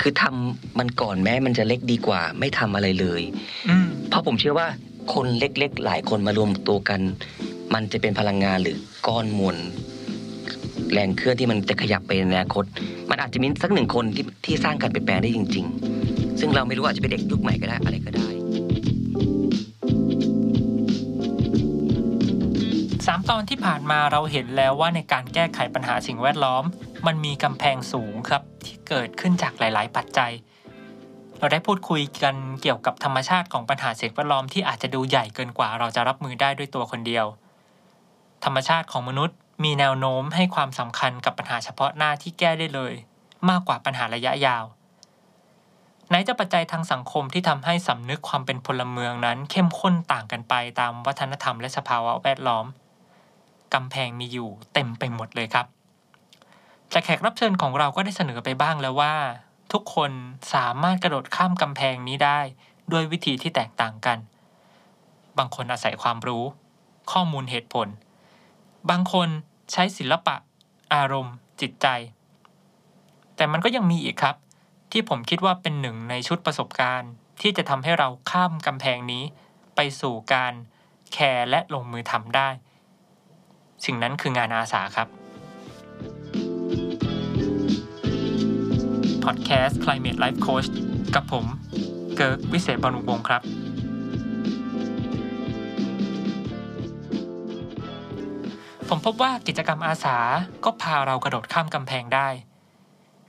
[0.00, 3.22] คือทำมันก่อนแม้มันจะเล็กดีกว่า ไม่ทำอะไรเลย
[3.68, 4.68] อืมเพราะผมเชื่อว่า
[5.14, 7.00] คนเล็กๆ หลายคนมารวมตัวกัน
[7.74, 8.76] มันจะเป็นพลังงานหรือ
[9.06, 9.56] ก้อนมวล
[10.92, 12.64] แรงเคลื่อนที่มันจะขยับไปในอนาคต
[13.10, 15.66] มันอาจจะมีสักหนึ่งคนที่ที่สร้างการเปลี่ยนแปลงได้จริง
[16.02, 18.28] ๆ ซึ่งเราไม่รู้อาจจะเป็นเด็กยุคใหม่ก็ได้อะไรก็ได้
[23.06, 26.64] สามตอนที่ผ่านมาเราเห็นแล้วว่าในการแก้ไขปัญหาสิ่งแวดล้อม
[27.06, 28.49] มันมีกำแพงสูงครับที่
[28.90, 30.32] เกิดขึ้นจากหลาย ๆ ปัจจัย
[31.38, 37.26] เราได้พูดคุยกันเกี่ยวกับธรรมชาติของปัญหาสิ่งแวดล้อมที่อาจจะดูใหญ่เกินกว่า เราจะรับมือได้ด้วยตัวคนเดียว
[38.44, 42.94] ธรรมชาติของมนุษย์มีแนวโน้มให้ความสำคัญกับปัญหาเฉพาะหน้าที่แก้ได้เลย
[43.48, 44.64] มากกว่าปัญหาระยะยาว
[46.08, 52.66] ไหนจะปัจจัยทางสังคมที่ทำให้สำนึกความเป็นพลเมืองนั้น เข้มข้นต่างกันไปตามวัฒนธรรมและสภาวะแวดล้อม
[53.74, 55.79] กำแพงมีอยู่เต็มไปหมดเลยครับ
[56.90, 59.14] แต่แขกรับเชิญของเราก็ได้เสนอไปบ้างแล้วว่า
[59.72, 60.12] ทุกคน
[60.54, 62.40] สามารถกระโดดข้ามกำแพงนี้ได้
[62.92, 64.18] ด้วยวิธีที่แตกต่างกัน
[65.38, 66.44] บางคนอาศัยความรู้
[67.12, 67.88] ข้อมูลเหตุผล
[68.90, 69.28] บางคน
[69.72, 70.36] ใช้ศิลปะ
[70.94, 71.86] อารมณ์ จิตใจ
[73.36, 74.36] แต่มันก็ยังมีอีกครับ
[74.92, 79.24] ที่ผมคิดว่าเป็นหนึ่งในชุดประสบการณ์ ที่จะทำให้เราข้ามกำแพงนี้
[79.74, 80.52] ไปสู่การ
[81.12, 82.48] แคร์และลงมือทำได้
[83.84, 85.19] สิ่งนั้นคืองานอาสาครับ
[89.30, 90.68] พอดแคสต์ Climate Life Coach
[91.14, 91.44] กับผม
[92.16, 93.42] เกิร์กวิเศษบรรลุวงครับ
[98.88, 100.16] ผมพบว่ากิจกรรมอาสา
[100.64, 102.28] ก็พาเรากระโดดข้ามกำแพงได้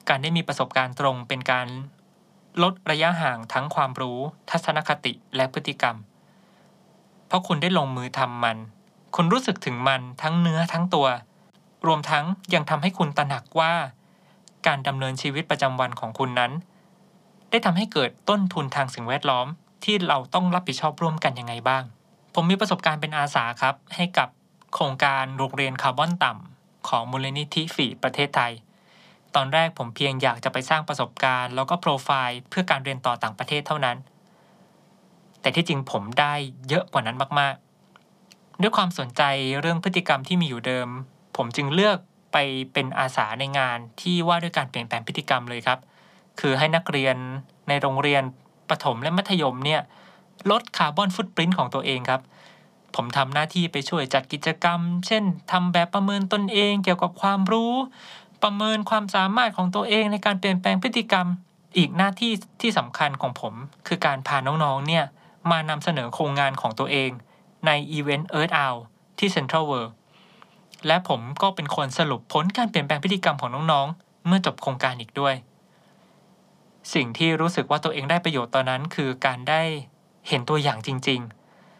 [0.09, 1.67] การได้มีประสบการณ์ตรงเป็นการ
[2.63, 5.95] ลดระยะห่างทั้งความรู้ ทัศนคติและพฤติกรรม
[7.27, 8.57] เพราะคุณได้ลงมือทำมัน
[9.15, 11.07] คุณรู้สึกถึงมันทั้งเนื้อทั้งตัว
[11.87, 13.73] รวมทั้งยังทำให้คุณตระหนักว่า
[14.67, 16.51] การดำเนินชีวิตประจำวันของคุณนั้น
[17.49, 19.47] ได้ทำให้เกิดต้นทุนทางสิ่งแวดล้อม
[19.83, 21.83] ที่เราต้องรับผิดชอบร่วมกันยังไงบ้าง
[22.35, 24.29] ผมมีประสบการณ์เป็นอาสาครับ ให้กับ
[24.73, 28.53] โครงการโรงเรียนคาร์บอนต่ำของมูลนิธิฝีประเทศไทย
[29.35, 33.97] ตอนแรกผมเพียงอยากจะไปสร้างประสบการณ์ แล้วก็โปรไฟล์เพื่อการเรียนต่อต่างประเทศเท่านั้น
[35.41, 36.33] แต่ที่จริงผมได้
[36.69, 39.21] เยอะกว่านั้นมากๆ ด้วยความสนใจ
[39.59, 40.87] เรื่องพฤติกรรมที่มีอยู่เดิม
[41.37, 41.97] ผมจึงเลือก
[42.31, 42.37] ไป
[42.73, 45.79] เป็นอาสาในงานที่ว่าด้วยการเปลี่ยนแปลงพฤติกรรมเลยครับ
[46.39, 47.15] คือให้นักเรียน
[47.67, 48.23] ในโรงเรียน
[48.69, 49.81] ประถมและมัธยมเนี่ย
[50.51, 52.21] ลดคาร์บอนฟุตปรินต์ของตัวเองครับ
[52.95, 57.73] ผมทำหน้าที่ไปช่วยจัดกิจกรรม เช่นทำแบบประเมินตนเองเกี่ยวกับความรู้
[58.43, 61.27] ประเมินความสามารถของตัวเองในการเปลี่ยนแปลงพฤติกรรม
[61.77, 62.31] อีกหน้าที่
[62.61, 63.53] ที่สำคัญของผม
[63.87, 65.05] คือการพาน้องๆเนี่ย
[65.51, 67.11] มานำเสนอโครงงานของตัวเอง
[67.65, 68.77] ในอีเวนต์ Earth Hour
[69.19, 69.91] ที่ Central World
[70.87, 75.35] และผมก็เป็นคนสรุปผลการเปลี่ยนแปลงพฤติกรรมของน้องๆ เมื่อจบโครงการอีกด้วย
[76.93, 79.61] สิ่งที่รู้สึกว่าตัวเองได้ประโยชน์ตอนนั้นคือการได้
[80.27, 81.19] เห็นตัวอย่างจริง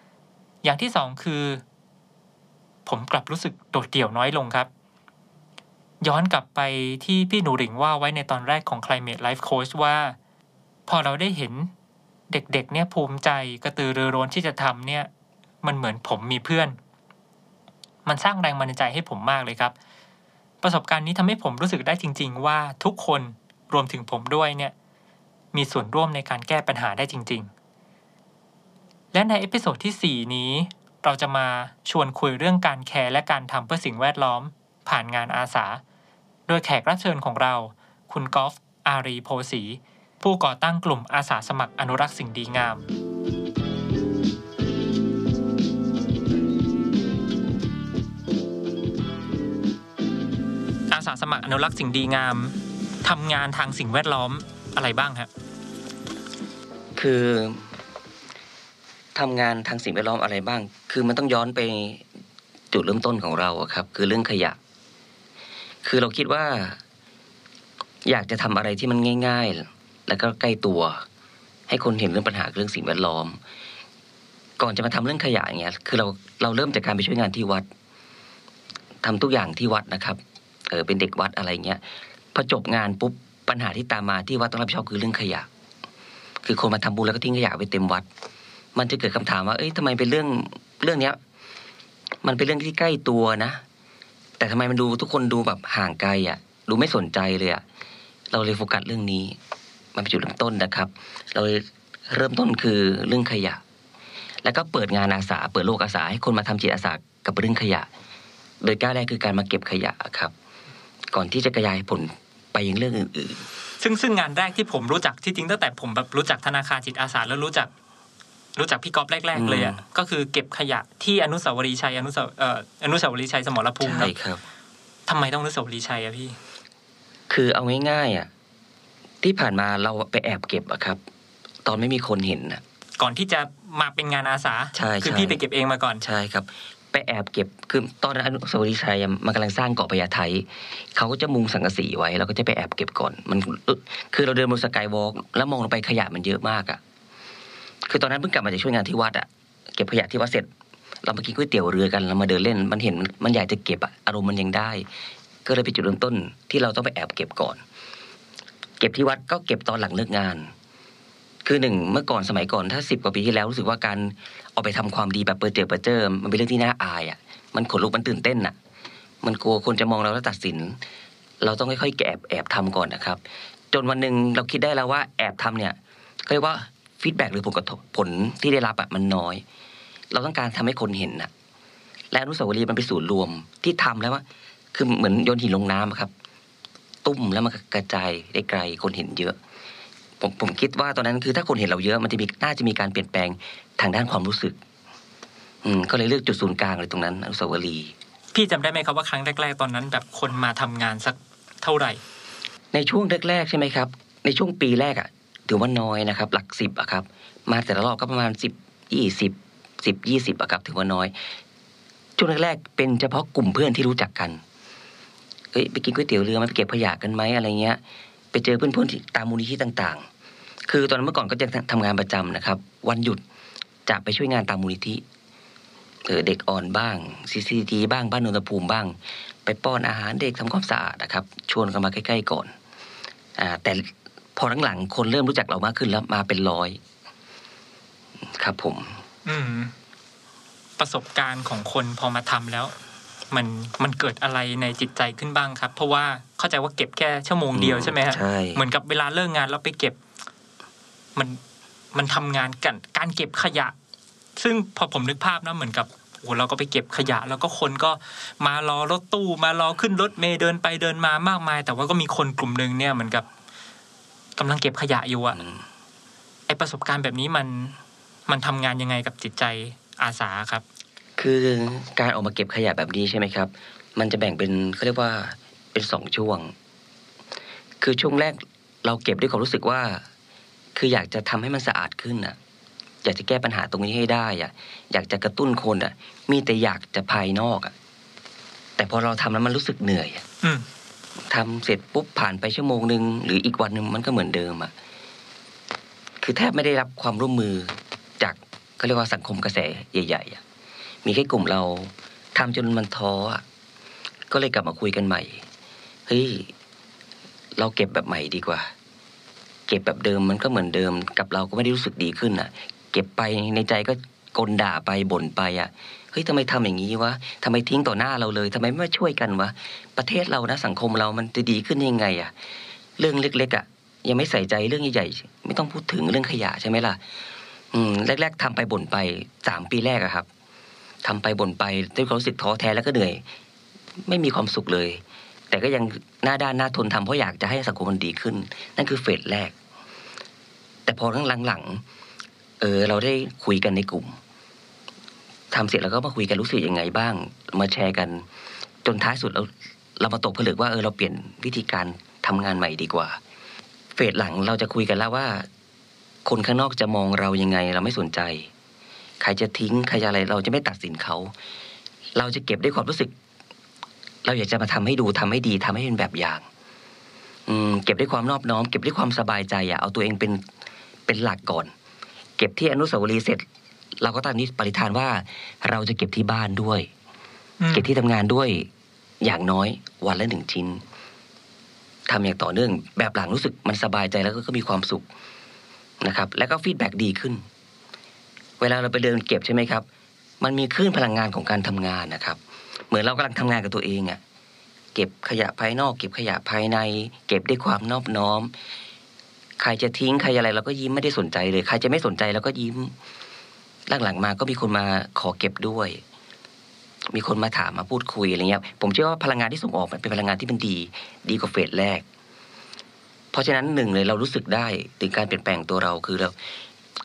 [0.03, 1.43] ๆ อย่างที่สองคือ
[2.89, 4.67] ผมกลับรู้สึกโดดเดี่ยวน้อยลงครับ
[6.07, 6.59] ย้อนกลับไป
[7.05, 9.97] ที่พี่หนูหลิงว่าไว้ในตอนแรกของ Climate Life Coach ว่า
[10.89, 11.53] พอเราได้เห็น
[12.31, 13.29] เด็กๆ เนี่ยภูมิใจ
[13.63, 15.03] กระตือรือร้นที่จะทำเนี่ย
[15.65, 16.69] มันเหมือนผมมีเพื่อน
[18.07, 19.71] มันสร้างแรงบันดาลใจให้ผมมากเลยครับ
[20.63, 23.21] ประสบการณ์นี้ทำให้ผมรู้สึกได้จริง ๆ ว่าทุกคน
[23.73, 24.71] รวมถึงผมด้วยเนี่ย
[25.55, 27.41] มีส่วนร่วมในการแก้ปัญหาได้จริง
[28.27, 30.51] ๆ และใน episode ที่ 4 นี้
[31.03, 31.47] เราจะมา
[31.89, 34.41] ชวนคุยเรื่องการแคร์และการทำเพื่อสิ่งแวดล้อม
[34.89, 35.65] ผ่านงานอาสา
[36.47, 37.55] โดยแขกรับเชิญของเรา
[38.11, 38.53] คุณกอล์ฟ
[38.87, 39.63] อารีโพสี
[40.21, 52.35] ผู้ก่อตั้งกลุ่มอาสาสมัครอนุรักษ์สิ่งดีงามาสมัครอนุรักษ์สิ่งดีงาม
[53.09, 54.31] ทำงานทางสิ่งแวดล้อม
[54.75, 55.29] อะไรบ้างครับ
[57.01, 57.23] คือ
[59.19, 60.61] ทำงานทางสิ่งแวดล้อมอะไรบ้าง
[60.91, 61.59] คือมันต้องย้อนไป
[62.73, 64.51] จุดเริ่มต้นของเราครับ คือเรื่องขยะ
[65.87, 66.43] คือเราคิดว่า
[68.09, 69.47] อยากจะทำอะไรที่มันง่าย
[69.77, 70.81] ๆ แล้วก็ใกล้ตัว
[71.69, 73.27] ให้คนเห็นเรื่องปัญหาเรื่องสิ่งแวดล้อม
[74.61, 76.05] ก่อนจะมาทำเรื่องขยะอย่างเงี้ย คือเรา
[76.41, 77.63] เราเริ่มจากการไปช่วยงานที่วัด
[79.05, 80.15] ทำทุกอย่างที่วัดนะครับ
[80.71, 81.79] เออเป็นเด็กวัดอะไรเงี้ย
[82.33, 83.13] พอจบงานปุ๊บ
[83.49, 85.41] ปัญหาที่ตามมาที่วัดต้องรับผิดชอบคือเรื่องขยะ
[86.45, 88.03] คือคนมาทำบุญแล้วก็ทิ้งขยะไว้เต็มวัด
[88.77, 90.27] มันจะเกิดคำถามว่า เอ้ยทำไมเป็นเรื่อง
[90.83, 91.13] เรื่องเนี้ย
[92.27, 93.51] มันเป็นเรื่องที่ใกล้ตัวนะ
[94.37, 96.37] แต่ทำไมมันดูทุกคนดูแบบห่างไกลอะ
[96.69, 97.63] ดูไม่สนใจเลยอะ
[98.31, 99.23] เราเลยโฟกัสเรื่องนี้
[99.95, 100.87] มันเป็นจุดเริ่มต้นนะครับ
[101.33, 101.41] เรา
[102.15, 103.55] เริ่มต้นคือเรื่องขยะ
[104.43, 106.91] แล้วก็เปิดงานอาสา เปิดโลกอาสาให้คนมาทำจิตอาสา
[107.25, 107.81] กับเรื่องขยะ
[108.63, 110.31] โดยก้าวแรกคือการมาเก็บขยะครับ
[111.15, 112.01] ก่อนที่จะขยายผล
[112.53, 113.35] ไปยังเรื่องอื่น
[113.83, 117.67] ซึ่งซึ่งงานแรกที่ผมรู้จักที่จริงตั้งแต่ผมแบบรู้จักธนาคารจิตอาสาแล้วรู้จัก
[118.59, 124.37] รู้จักพี่ก๊อฟแรก ๆ เลยอะก็คือเก็บขยะที่อนุสาวรีย์ชัยอนุสาวเอ่ออนุสาวรีย์ชัยสมรภูมิใช่เนอะครับ
[125.09, 126.29] ทำไมต้องอนุสาวรีย์ชัยอะพี่
[127.33, 128.27] คือเอาง่ายๆอะ
[129.23, 130.97] ที่ผ่านมาเราไปแอบเก็บอะครับ
[131.67, 132.61] ตอนไม่มีคนเห็นนะ
[133.01, 133.39] ก่อนที่จะ
[133.81, 136.43] มาเป็นงานอาสาใช่คือใช่พี่ไปเก็บเองมาก่อน ใช่ครับ
[136.91, 140.19] ไปแอบเก็บคือตอนนั้นอนุสาวรีย์ชัยมันกำลังสร้างเกาะพญาไท
[140.95, 143.39] เขาก็จะมุงสังกะสีไว้เราก็จะไปแอบเก็บก่อน มัน
[144.13, 146.79] คือเราเดินบนสกายวอล์กแล้วมองลงไปขยะมันเยอะมากอะ
[147.89, 149.25] คือตอนนั้นเพิ่งกลับมาจากช่วยงานที่วัดอะ
[149.75, 150.45] เก็บขยะที่วัดเสร็จ
[151.03, 154.69] เรามากินก๋วยเตี๋ยวเรือกันเรามาเดินเล่น มันเห็นมันอยากจะเก็บอะอารมณ์มันยังได้
[155.47, 156.13] ก็เลยไปจุดเริ่มต้น
[156.49, 157.55] ที่เราต้องไปแอบเก็บก่อน
[158.79, 160.37] เก็บที่วัดก็เก็บตอนหลังเลิกงาน
[161.53, 163.97] คือหนึ่งเมื่อก่อนสมัยก่อนถ้าสิบกว่าปีที่แล้วรู้สึกว่าการ
[164.53, 167.17] เอาไปทำความดีแบบเปิดเจอเปิดเจอมันเป็นเรื่องที่น่าอายอะ
[167.55, 168.55] มันขนลุกมันตื่นเต้นอะ
[169.25, 170.57] มันกลัวคนจะมองเราแล้วตัดสิน
[171.43, 173.17] เราต้องค่อยๆแอบแอบทำก่อนนะครับ
[173.73, 175.73] จนวันหนึ่งเราคิดได้แล้วว่าแอบทำเนี่ย
[176.25, 176.55] ก็เรียกว่า
[177.01, 178.09] ฟีดแบ็หรือผลกระทบผล
[178.41, 179.35] ที่ได้รับอะมันน้อย
[180.11, 181.29] เราต้องการทำให้คนเห็นน่ะ
[182.11, 183.29] และอนุสาวรีย์มันเป็นศูนย์รวม
[183.63, 184.21] ที่ทำแล้วว่า
[184.75, 186.11] คือเหมือนโยนหินลงน้ำอะครับ
[187.05, 189.35] ตุ้มแล้วมันกระจายได้ไกลคนเห็นเยอะ
[190.21, 193.29] ผมผมคิดว่าตอนนั้นคือถ้าคนเห็นเราเยอะมันจะมีน่าจะมีการเปลี่ยนแปลง
[193.81, 194.53] ทางด้านความรู้สึก
[195.65, 197.89] อืมก็เลยเลือกจุดศูนย์กลางเลยตรงนั้นอนุสาวรีย์
[198.35, 201.15] พี่จำได้ไหมครับว่าครั้งแรก ๆ ตอนนั้น แบบคนมาทำงานสัก
[201.63, 201.91] เท่าไหร่
[202.73, 203.87] ในช่วงแรกๆใช่ไหมครับ
[204.25, 205.09] ในช่วงปีแรกอะ
[205.47, 207.03] ถือว่าน้อยนะครับ หลักสิบอะครับ
[207.51, 208.53] มาแต่ละรอบก็ประมาณสิบ
[208.93, 209.31] ยี่สิบ
[209.85, 211.07] สิบยี่สิบอะครับถือว่าน้อย
[212.17, 214.29] ช่วงแรกๆเป็นเฉพาะกลุ่มเพื่อนที่รู้จักกัน
[215.51, 217.77] เอ้ยไปกินก๋วยเตี๋ยวเรือไหมาไปเก็บขยะกันไหมอะไรเงี้ย
[218.31, 220.10] ไปเจอเพื่อนๆที่ตามมูลนิธิต่างๆ
[220.71, 222.57] คือตอนนั้นเมื่อก่อนก็จะทำงานประจำนะครับ
[222.89, 223.19] วันหยุด
[223.89, 224.95] จะไปช่วยงานตามมูลนิธิ
[226.05, 226.95] เออเด็กอ่อนบ้าง
[227.31, 228.85] ซีซีทีบ้างบ้านนนทภูมิบ้าง
[229.45, 232.45] ไปป้อนอาหารเด็กทำความสะอาดนะครับ ชวนกันมาใกล้ ๆก่อน
[233.39, 233.71] อ่าแต่
[234.37, 236.69] พอหลังๆคนเริ่มรู้จักเรามากขึ้นแล้วมาเป็นร้อย
[238.43, 238.75] ครับผม
[239.29, 239.51] อืม
[240.79, 242.65] ประสบการณ์ของคนพอมาทำแล้ว
[243.35, 243.45] มัน
[243.83, 246.03] มันเกิดอะไรในจิตใจขึ้นบ้างครับ เพราะว่า
[246.39, 249.93] เข้าใจว่าเก็บแค่ชั่วโมงเดียวใช่ไหมฮะใช่เหมือนกับเวลาเลิกงานแล้วไปเก็บ
[251.19, 251.27] มัน
[251.97, 253.67] มันทำงานกันการเก็บขยะ
[254.43, 255.87] ซึ่งพอผมนึกภาพนะเหมือนกับ
[256.19, 257.91] โอ้เราก็ไปเก็บขยะ แล้วก็คนก็
[258.45, 263.23] มารอรถตู้ มารอขึ้นรถเมล์เดินไปเดินมามากมาย แต่ว่าก็มีคนกลุ่มหนึ่งเนี่ยเหมือนกับ
[264.39, 265.55] กำลังเก็บขยะอยู่อะอืม
[266.45, 267.47] ไอประสบการณ์แบบนี้มัน
[268.31, 269.43] มันทำงานยังไงกับจิตใจ
[270.01, 270.63] อาสาครับ
[271.21, 271.41] คือ
[271.99, 273.47] การออกมาเก็บขยะแบบนี้ใช่ไหมครับ
[273.99, 275.11] มันจะแบ่งเป็นเขาเรียกว่า
[275.71, 276.39] เป็นสองช่วง
[277.83, 278.33] คือช่วงแรก
[278.85, 279.81] เราเก็บด้วยความรู้สึกว่า
[280.83, 282.35] คืออยากจะทำให้มันสะอาดขึ้นอะ
[283.03, 284.51] อยากจะแก้ปัญหาตรงนี้ให้ได้อะ
[284.93, 285.93] อยากจะกระตุ้นคนอะ
[286.31, 287.73] มีแต่อยากจะภายนอกอะ
[288.75, 290.59] แต่พอเราทำแล้วมันรู้สึกเหนื่อยอะอืม
[291.33, 294.71] ทำเสร็จปุ๊บผ่านไปชั่วโมงหนึ่งหรืออีกวันหนึ่งมันก็เหมือนเดิมอะ
[296.23, 297.55] คือแทบไม่ได้รับความร่วมมือ
[298.23, 298.33] จาก
[298.77, 299.59] เขาเรียกว่าสังคมกระแส
[299.91, 300.43] ใหญ่ๆอะ
[301.05, 301.61] มีแค่กลุ่มเรา
[302.37, 303.41] ทำจนมันท้ออะ
[304.31, 305.21] ก็เลยกลับมาคุยกันใหม่
[306.07, 306.29] เฮ้ย
[307.59, 308.59] เราเก็บแบบใหม่ดีกว่า
[309.71, 312.49] เก็บแบบเดิมมันก็เหมือนเดิม กับเราก็ไม่ได้รู้สึกดีขึ้นอะ
[312.91, 313.21] เก็บไป
[313.55, 313.93] ในใจก็
[314.37, 315.69] กลด่าไปบ่นไปอะ
[316.11, 317.11] เฮ้ยทำไมทำอย่างนี้วะ
[317.43, 319.49] ทำไมทิ้งต่อหน้าเราเลยทำไมไม่ช่วยกันวะ
[319.97, 322.31] ประเทศเรานะสังคมเรามันจะดีขึ้นยังไงอะ
[322.99, 323.65] เรื่องเล็กๆอะ
[324.09, 326.93] ยังไม่ใส่ใจเรื่องใหญ่ๆไม่ต้องพูดถึงเรื่องขยะใช่ไหมล่ะ
[327.73, 328.97] อืมแรก ๆทำไปบ่นไป
[329.47, 330.25] สามปีแรกอะครับ
[331.07, 331.63] ทำไปบ่นไป
[331.95, 333.13] ด้วยความรู้สึกท้อแท้แล้วก็เหนื่อย
[334.09, 334.89] ไม่มีความสุขเลย
[335.49, 335.83] แต่ก็ยัง
[336.23, 338.35] หน้าด้านหน้าทนทำเพราะอยากจะให้สังคมมันดีขึ้น
[338.75, 339.49] นั่นคือเฟสแรก
[340.91, 341.09] แต่พอ
[341.47, 343.13] หลังๆเออเราได้
[343.45, 344.05] คุยกันในกลุ่ม
[345.55, 347.13] ทำเสร็จแล้วก็มาคุยกันรู้สึกยังไงบ้าง
[347.59, 348.09] มาแชร์กัน
[348.85, 349.43] จนท้ายสุดเรา
[350.01, 351.13] เรามาตกผลึกว่าเออเราเปลี่ยน
[351.45, 351.85] วิธีการ
[352.27, 353.07] ทำงานใหม่ดีกว่า
[353.95, 355.27] เฟสหลังเราจะคุยกันแล้วว่า
[356.29, 358.19] คนข้างนอกจะมองเรายังไง เราไม่สนใจ
[359.21, 361.15] ใครจะทิ้งใครจะอะไรเราจะไม่ตัดสินเขา
[362.17, 363.09] เราจะเก็บด้วยความรู้สึก
[364.25, 366.39] เราอยากจะมาทำให้ดูทำให้ดีทำให้เป็นแบบอย่าง
[367.47, 370.31] อืมเก็บด้วยความนอบน้อม เก็บด้วยความสบายใจอะเอาตัวเองเป็น
[371.11, 371.65] เป็นหลักก่อน
[372.37, 373.39] เก็บที่อนุสาวรีย์เสร็จ
[374.01, 375.07] เราก็ตั้งนิปฏิฐานว่า
[375.69, 376.79] เราจะเก็บที่บ้านด้วย
[377.61, 378.47] อืมเก็บที่ทำงานด้วย
[379.25, 379.67] อย่างน้อย
[380.05, 380.67] วันละหนึ่งชิ้น
[382.11, 385.03] ทำอย่างต่อเนื่อง แบบหลังรู้สึกมันสบายใจแล้วก็มีความสุข
[386.07, 387.33] นะครับ แล้วก็ฟีดแบ็ดีขึ้น
[388.61, 389.83] เวลาเราไปเดินเก็บใช่ไหมครับ
[390.43, 392.37] มันมีคลื่นพลังงานของการทำงานนะครับ
[392.87, 394.19] เหมือนเรากำลังทำงานกับตัวเองอะ
[394.93, 396.77] เก็บขยะภายนอก เก็บขยะภายใน
[397.27, 398.41] เก็บด้วยความนอบน้อม
[399.61, 402.77] ใครจะทิ้งใครอะไรเราก็ยิ้มไม่ได้สนใจเลย ใครจะไม่สนใจเราก็ยิ้ม
[404.03, 404.85] หลังๆมาก็มีคนมา
[405.19, 405.89] ขอเก็บด้วย
[407.15, 410.77] มีคนมาถามมาพูดคุยอะไรเงี้ย ผมเชื่อว่าพลังงานที่ส่งออกมันเป็นพลังงานที่มันดี
[411.29, 411.99] ดีกว่าเฟสแรก
[413.31, 414.67] เพราะฉะนั้นหนึ่งเลยเรารู้สึกได้
[414.99, 416.29] ถึงการเปลี่ยนแปลงตัวเราคือเรา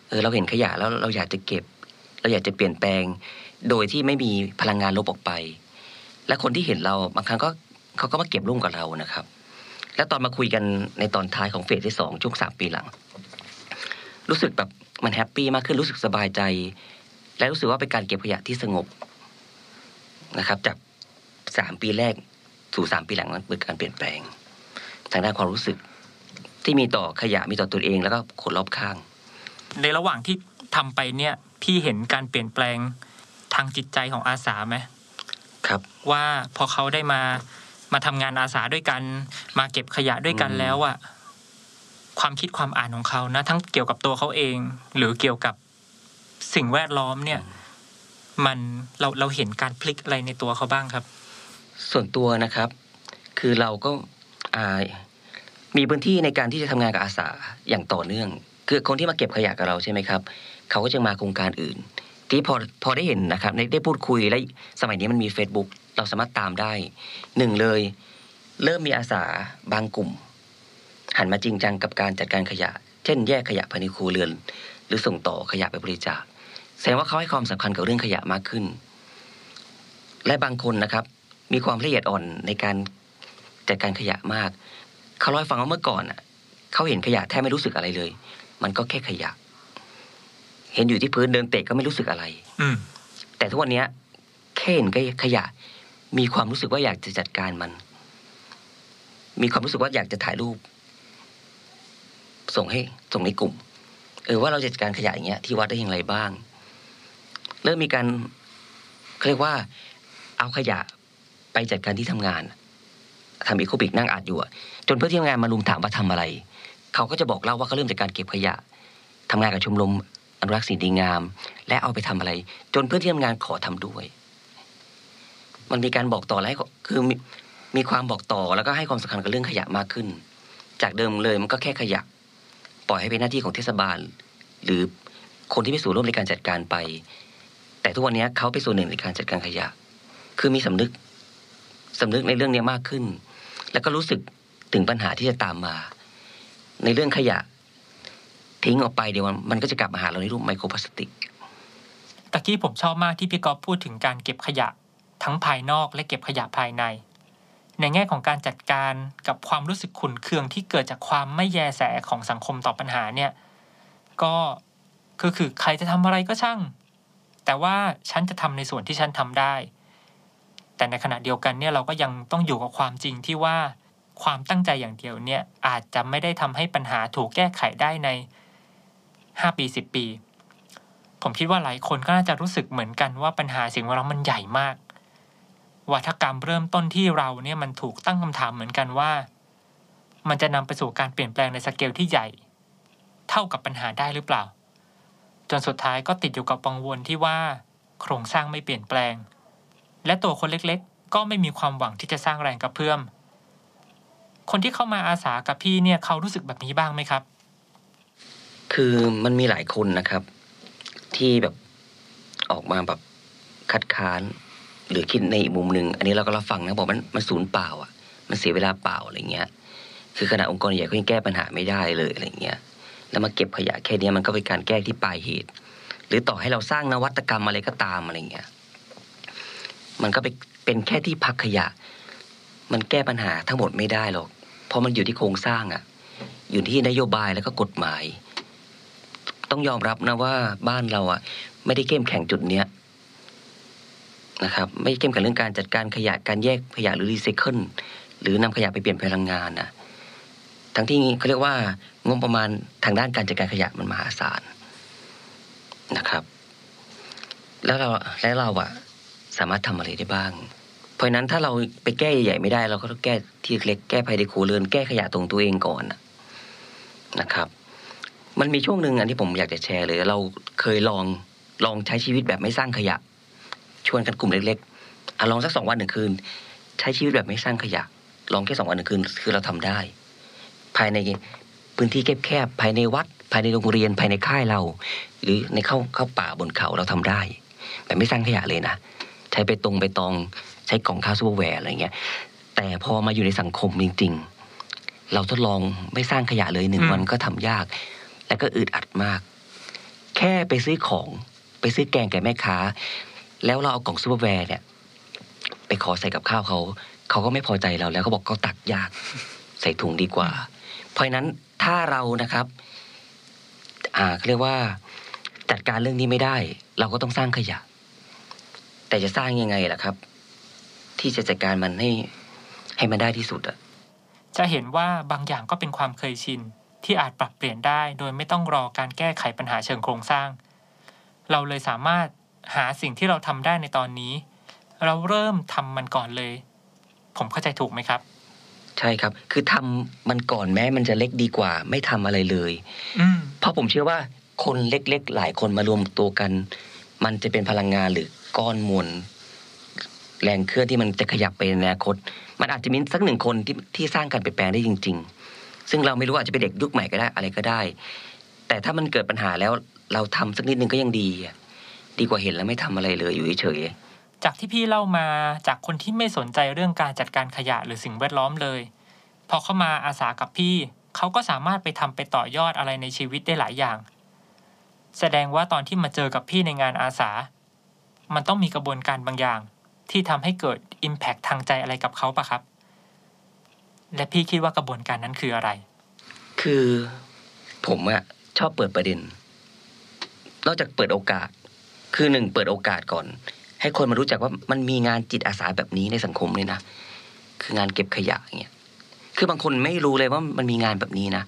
[0.09, 1.65] เออเราเห็นขยะแล้วเราอยากจะเก็บ
[2.21, 3.03] เราอยากจะเปลี่ยนแปลง
[3.71, 5.33] โดยที่ไม่มีพลังงานลบออกไป
[6.29, 7.49] และคนที่เห็นเราบางครั้งก็
[7.99, 9.25] เขาก็มาเก็บร่วมกับเรานะครับ
[9.97, 10.65] แล้วตอนมาคุยกัน
[10.99, 12.87] ในตอนท้ายของเฟสที่สองช่วงสามปีหลัง
[14.31, 14.69] รู้สึกแบบ
[15.05, 16.41] มันแฮปปี้มากขึ้นรู้สึกสบายใจ
[17.39, 18.87] และรู้สึกว่าเป็นการเก็บขยะที่สงบ
[20.39, 20.77] นะครับ จาก
[21.59, 22.15] สามปีแรก
[22.75, 24.19] สู่สามปีหลังนั้นเป็นการเปลี่ยนแปลง
[25.13, 25.77] ทางด้านความรู้สึก
[26.65, 28.97] ที่มีต่อขยะมีต่อตัวเองแล้วก็คนรอบข้าง
[29.81, 30.37] ในระหว่างที่
[30.77, 32.79] ทำไปเนี่ยพี่เห็นการเปลี่ยนแปลง
[33.55, 34.77] ทางจิตใจของอาสาไหม
[35.67, 36.25] ครับ ว่า
[36.57, 37.21] พอเขาได้มา
[37.93, 39.03] มาทำงานอาสาด้วยกัน
[39.59, 40.97] มาเก็บขยะด้วยกันอืมแล้วอะ
[42.21, 44.57] ความคิดความอ่านของเขานะ ทั้งเกี่ยวกับตัวเขาเอง
[44.97, 45.55] หรือเกี่ยวกับ
[46.55, 47.41] สิ่งแวดล้อมเนี่ย
[48.47, 48.59] มัน
[49.01, 51.05] เราเราเห็นการพลิกอะไรในตัวเขาบ้างครับ
[51.91, 52.69] ส่วนตัวนะครับ
[53.39, 53.91] คือเราก็
[54.57, 54.81] อ่า
[55.77, 57.27] มีพื้นที่ในการที่จะทำงานกับอาสา
[57.69, 58.29] อย่างต่อเนื่อง
[58.69, 60.21] คือคนที่มาเก็บขยะกับเราใช่ไหมครับ
[60.71, 61.77] เขาก็จะมาโครงการอื่น
[62.31, 64.39] ที่พอพอได้เห็นนะครับได้ได้พูดคุยและ
[64.81, 66.73] สมัยนี้มันมี Facebook เราสามารถตามได้
[67.39, 67.81] หนึ่งเลย
[68.65, 69.23] เริ่มมีอาสา
[69.73, 70.11] บางกลุ่ม
[71.19, 72.71] หันมาจริงจังกับการจัดการขยะ
[73.05, 74.31] เช่น แยกขยะภายในครัวเรือน
[74.87, 76.23] หรือส่งต่อขยะไปบริจาค
[76.81, 78.65] แสดงว่าเขาให้ความสำคัญกับเรื่องขยะมากขึ้น
[80.27, 81.05] และบางคนนะครับ
[81.53, 82.77] มีความละเอียดอ่อนในการ
[83.69, 84.51] จัดการขยะมาก
[85.21, 86.19] เขาเล่าให้ฟังว่าเมื่อก่อนอะ
[86.73, 88.11] เขาเห็นขยะแทบไม่รู้สึกอะไรเลย
[88.63, 89.31] มันก็แค่ขยะ
[90.75, 92.25] เห็นอยู่ที่พื้นเดินเตะก็ไม่รู้สึกอะไร
[92.61, 92.77] อืม
[93.39, 93.87] แต่ทุกวันเนี้ย
[94.57, 94.89] แค่เห็น
[95.23, 95.45] ขยะ
[96.19, 97.71] มีความรู้สึกว่าอยากจะจัดการมัน
[99.43, 100.57] มีความรู้สึกว่าอยากจะถ่ายรูป
[102.57, 102.81] ส่งให้
[103.13, 103.53] ส่งในกลุ่ม
[104.27, 106.31] เออว่าเราจะจัดการขยะอย่างเงี้ยที่วัดได้อย่างไรบ้าง
[107.65, 108.07] เริ่มมีการ
[109.19, 109.55] เขาเรียกว่า
[110.39, 110.79] เอาขยะ
[111.53, 112.43] ไปจัดการที่ทำงาน
[113.47, 114.39] ทำอีโคบิกนั่งอัดอยู่
[114.89, 116.23] จนเพื่อนที่ทำงานมาลุมถามว่าทำอะไร
[116.95, 118.55] เขาก็จะบอกเล่าว่าเขาเริ่มจากการเก็บขยะ
[119.31, 119.93] ทำงานกับชมรม
[120.41, 121.23] อนุรักษ์สิ่งดีงาม
[121.69, 122.33] และเอาไปทำอะไร
[122.75, 124.05] จนเพื่อนที่ทำงานขอทำด้วย
[125.71, 126.57] มันมีการบอกต่อและให้
[126.89, 127.15] คือมี
[127.77, 130.07] มีความบอกต่อแล้วก็ให้ความสำคัญกับเรื่องขยะมากขึ้น
[130.83, 132.01] จากเดิมเลยมันก็แค่ขยะ
[132.89, 133.99] ปล่อยให้เป็นหน้าที่ของเทศบาล
[134.65, 134.83] หรือ
[135.55, 136.77] คนที่มีส่วนร่วมในการจัดการไป
[137.83, 139.67] แต่ทุกวันนี้เขาเป็นส่วนหนึ่งในการจัดการขยะ
[140.39, 140.91] คือมีสำนึก
[142.01, 143.05] สำนึกในเรื่องนี้มากขึ้น
[143.73, 144.21] แล้วก็รู้สึก
[144.73, 145.77] ถึงปัญหาที่จะตามมา
[146.85, 147.39] ในเรื่องขยะ
[148.65, 151.11] ทิ้งออกไปเดี๋ยวมันมันก็จะกลับมาหาเราในรูปไมโครพลาสติก
[152.33, 154.69] ตะกี้ผมชอบมากที่พี่กอฟพูดถึงการเก็บขยะ
[155.23, 156.85] ทั้งภายนอกและเก็บขยะภายใน
[157.81, 158.93] ในแง่ของการจัดการ
[159.29, 163.31] กับความรู้สึกขุ่นเคืองที่เกิดจากความไม่แยแสของสังคมต่อปัญหาเนี่ย
[164.23, 164.35] ก็
[165.21, 166.61] คือคือใครจะทำอะไรก็ช่าง
[167.45, 167.77] แต่ว่า
[168.11, 169.55] ฉันจะทำในส่วนที่ฉันทำได้
[170.77, 173.57] แต่ในขณะเดียวกันเนี่ยเราก็ยังต้องอยู่กับความจริงที่ว่า
[174.23, 178.09] ความตั้งใจอย่างเดียวเนี่ยอาจจะไม่ได้ทำให้ปัญหาถูกแก้ไขได้ใน
[178.81, 180.05] 5 ปี 10 ปี
[181.23, 184.75] ผมคิดว่าหลายคนก็น่าจะรู้สึกเหมือนกันว่าปัญหาสิ่งแวดล้อมมันใหญ่มาก
[185.93, 189.11] วัฒกรรมเริ่มต้นที่เราเนี่ยมันถูกตั้งคำถามเหมือนกันว่า
[190.29, 192.27] มันจะนำไปสู่การเปลี่ยนแปลงในสเกลที่ใหญ่
[193.31, 194.43] เท่ากับปัญหาได้หรือเปล่า
[195.51, 197.39] จนสุดท้ายก็ติดอยู่กับกังวลที่ว่า
[198.03, 199.15] โครงสร้างไม่เปลี่ยนแปลง
[200.07, 203.01] และตัวคนเล็กๆ ก็ไม่มีความหวังที่จะสร้างแรงกระเพื่อม
[204.51, 207.23] คนที่เข้ามาอาสากับพี่เนี่ยเขารู้สึกแบบนี้บ้างไหมครับ
[208.73, 210.23] คือมันมีหลายคนนะครับ
[211.17, 211.55] ที่แบบ
[212.53, 213.01] ออกมาแบบ
[213.73, 214.23] คัดค้าน
[214.91, 217.91] หรือคิดในอีกมุมหนึ่งอันนี้เราก็รับฟังนะบอกมันมันศูนย์เปล่าอะ
[218.29, 219.49] มันเสียเวลาเปล่าอะไรเงี้ย
[220.17, 222.59] คือขณะองค์กรใหญ่เขายังแก้ปัญหาไม่ได้เลยอะไรเงี้ย
[223.11, 225.49] แล้วมาเก็บขยะแค่นี้มันก็เป็นการแก้ที่ปลายเหตุ
[226.09, 228.47] หรือต่อให้เราสร้างนวัตกรรมอะไรก็ตามอะไรเงี้ย
[230.03, 231.67] มันก็เป็นเป็นแค่ที่พักขยะ
[232.73, 234.29] มันแก้ปัญหาทั้งหมดไม่ได้หรอก
[234.69, 235.83] เพราะมันอยู่ที่โครงสร้างอะ
[236.53, 238.05] อยู่ที่นโยบายแล้วก็กฎหมาย
[239.51, 240.35] ต้องยอมรับนะว่า
[240.69, 241.21] บ้านเราอะ
[241.67, 242.65] ไม่ได้เข้มแข็งจุดเนี้ย
[244.45, 247.59] นะครับไม่เข้มแข็งเรื่องการจัดการขยะการแยกขยะหรือรีไซเคิล
[248.21, 249.69] หรือนำขยะไปเปลี่ยนพลังงานนะ
[250.75, 251.55] ทั้งที่เขาเรียกว่า
[252.09, 252.49] งบประมาณ
[252.85, 254.41] ทางด้านการจัดการขยะมันมหาศาล
[255.97, 256.23] นะครับ
[257.67, 257.89] แล้วเรา
[258.21, 258.71] และเราอะ
[259.39, 260.33] สามารถทำอะไรได้บ้าง
[260.95, 261.53] เพราะนั้นถ้าเรา
[261.83, 263.15] ไปแก้ใหญ่ไม่ได้ เราก็ต้องแก้
[263.45, 265.85] ที่เล็กแก้ภายในครัวเรือนแก้ขยะตรงตัวเองก่อน
[267.21, 267.49] นะครับ
[268.41, 270.19] มันมีช่วงหนึ่งอันที่ผมอยากจะแชร์เลยเรา
[270.61, 271.05] เคยลอง
[271.65, 272.97] ลองใช้ชีวิตแบบไม่สร้างขยะ
[273.89, 276.11] ชวนกันกลุ่มเล็กๆอะลองสักสองวันหนึ่งคืน
[276.81, 277.83] ใช้ชีวิตแบบไม่สร้างขยะ
[278.33, 279.79] ลองแค่สองวันหนึ่งคืน คือเราทำได้
[280.77, 280.99] ภายใน
[281.77, 284.61] พื้นที่แคบๆภายในวัด ภายในโรงเรียนภายในค่ายเรา
[285.23, 287.21] หรือในเข้าเข้าป่าบนเขาเราทำได้
[287.85, 288.75] แบบไม่สร้างขยะเลยนะ
[289.33, 290.15] ใช้ใบตองใบตอง
[290.67, 291.95] ใช้กล่องข้าว Tupperware อะไรเงี้ย
[292.57, 294.13] แต่พอมาอยู่ในสังคมจริง
[294.63, 295.61] ๆ เราทดลอง
[295.95, 297.65] ไม่สร้างขยะเลยหนึ่งอืมวันก็ทำยาก
[298.29, 299.21] และก็อึดอัดมาก
[300.17, 301.09] แค่ไปซื้อของ
[301.61, 302.57] ไปซื้อแกงแก่แม่ค้า
[303.45, 304.63] แล้วเราเอากล่อง Tupperware เนี่ย
[305.67, 306.59] ไปขอใส่กับข้าวเขา
[307.11, 308.91] เขาก็ไม่พอใจเราแล้วเขาบอกเขาตักยาก
[309.61, 310.31] ใส่ถุงดีกว่า
[310.93, 311.27] เพราะนั้น
[311.63, 312.47] ถ้าเรานะครับ
[313.97, 314.57] อ่าเขาเรียกว่า
[315.51, 316.37] จัดการเรื่องนี้ไม่ได้
[316.79, 317.59] เราก็ต้องสร้างขยะ
[318.89, 319.95] แต่จะสร้างยังไงล่ะครับ
[321.01, 321.91] ที่จะจัดการมันให้
[322.79, 323.57] ให้มันได้ที่สุดอะ
[324.37, 326.41] จะเห็นว่าบางอย่างก็เป็นความเคยชิน
[326.85, 330.29] ที่อาจปรับเปลี่ยนได้ โดยไม่ต้องรอการแก้ไขปัญหาเชิงโครงสร้าง
[331.31, 332.07] เราเลยสามารถ
[332.55, 334.13] หาสิ่งที่เราทำได้ในตอนนี้
[334.85, 336.33] เราเริ่มทำมันก่อนเลย
[337.17, 338.01] ผมเข้าใจถูกไหมครับ
[338.79, 342.53] ใช่ครับ คือทำมันก่อนแม้มันจะเล็กดีกว่า ไม่ทำอะไรเลย
[343.01, 343.99] อืมเพราะผมเชื่อว่า
[344.45, 346.31] คนเล็กๆ หลายคนมารวมตัวกัน
[347.05, 348.87] มันจะเป็นพลังงานหรือก้อนมวล
[350.23, 351.95] แรงเคลื่อนที่มันจะขยับไปในอนาคต
[352.41, 354.97] มันอาจจะมีสักหนึ่งคนที่ที่สร้างการเปลี่ยนแปลงได้จริง
[355.33, 357.61] ๆ ซึ่งเราไม่รู้อาจจะเป็นเด็กยุคใหม่ก็ได้อะไรก็ได้
[358.49, 359.53] แต่ถ้ามันเกิดปัญหาแล้ว
[359.93, 361.35] เราทำสักนิดนึงก็ยังดีอะ
[361.99, 365.07] ดีกว่าเห็นแล้วไม่ทำอะไรเลยอยู่เฉยๆจากที่พี่เล่ามา
[365.47, 368.61] จากคนที่ไม่สนใจเรื่องการจัดการขยะหรือสิ่งแวดล้อมเลย
[369.31, 370.55] พอเข้ามาอาสากับพี่
[370.97, 373.77] เขาก็สามารถไปทำไปต่อยอดอะไรในชีวิตได้หลายอย่าง
[374.99, 377.11] แสดงว่าตอนที่มาเจอกับพี่ในงานอาสา
[378.15, 379.41] มันต้องมีกระบวนการบางอย่าง
[379.91, 382.43] ที่ทำให้เกิด Impact ทางใจอะไรกับเขาปะครับ
[383.97, 385.51] และพี่คิดว่ากระบวนการนั้นคืออะไร
[386.41, 386.65] คือ
[387.67, 388.03] ผมอะ
[388.39, 388.99] ชอบเปิดประเด็น
[390.47, 391.29] นอกจากเปิดโอกาส
[391.97, 393.07] คือหนึ่งเปิดโอกาสก่อน
[393.61, 396.59] ให้คนมารู้จักว่ามันมีงานจิตอาสาแบบนี้ในสังคมเลยนะ
[397.43, 398.53] คืองานเก็บขยะเงี้ย
[399.17, 401.25] คือบางคนไม่รู้เลยว่ามันมีงานแบบนี้นะ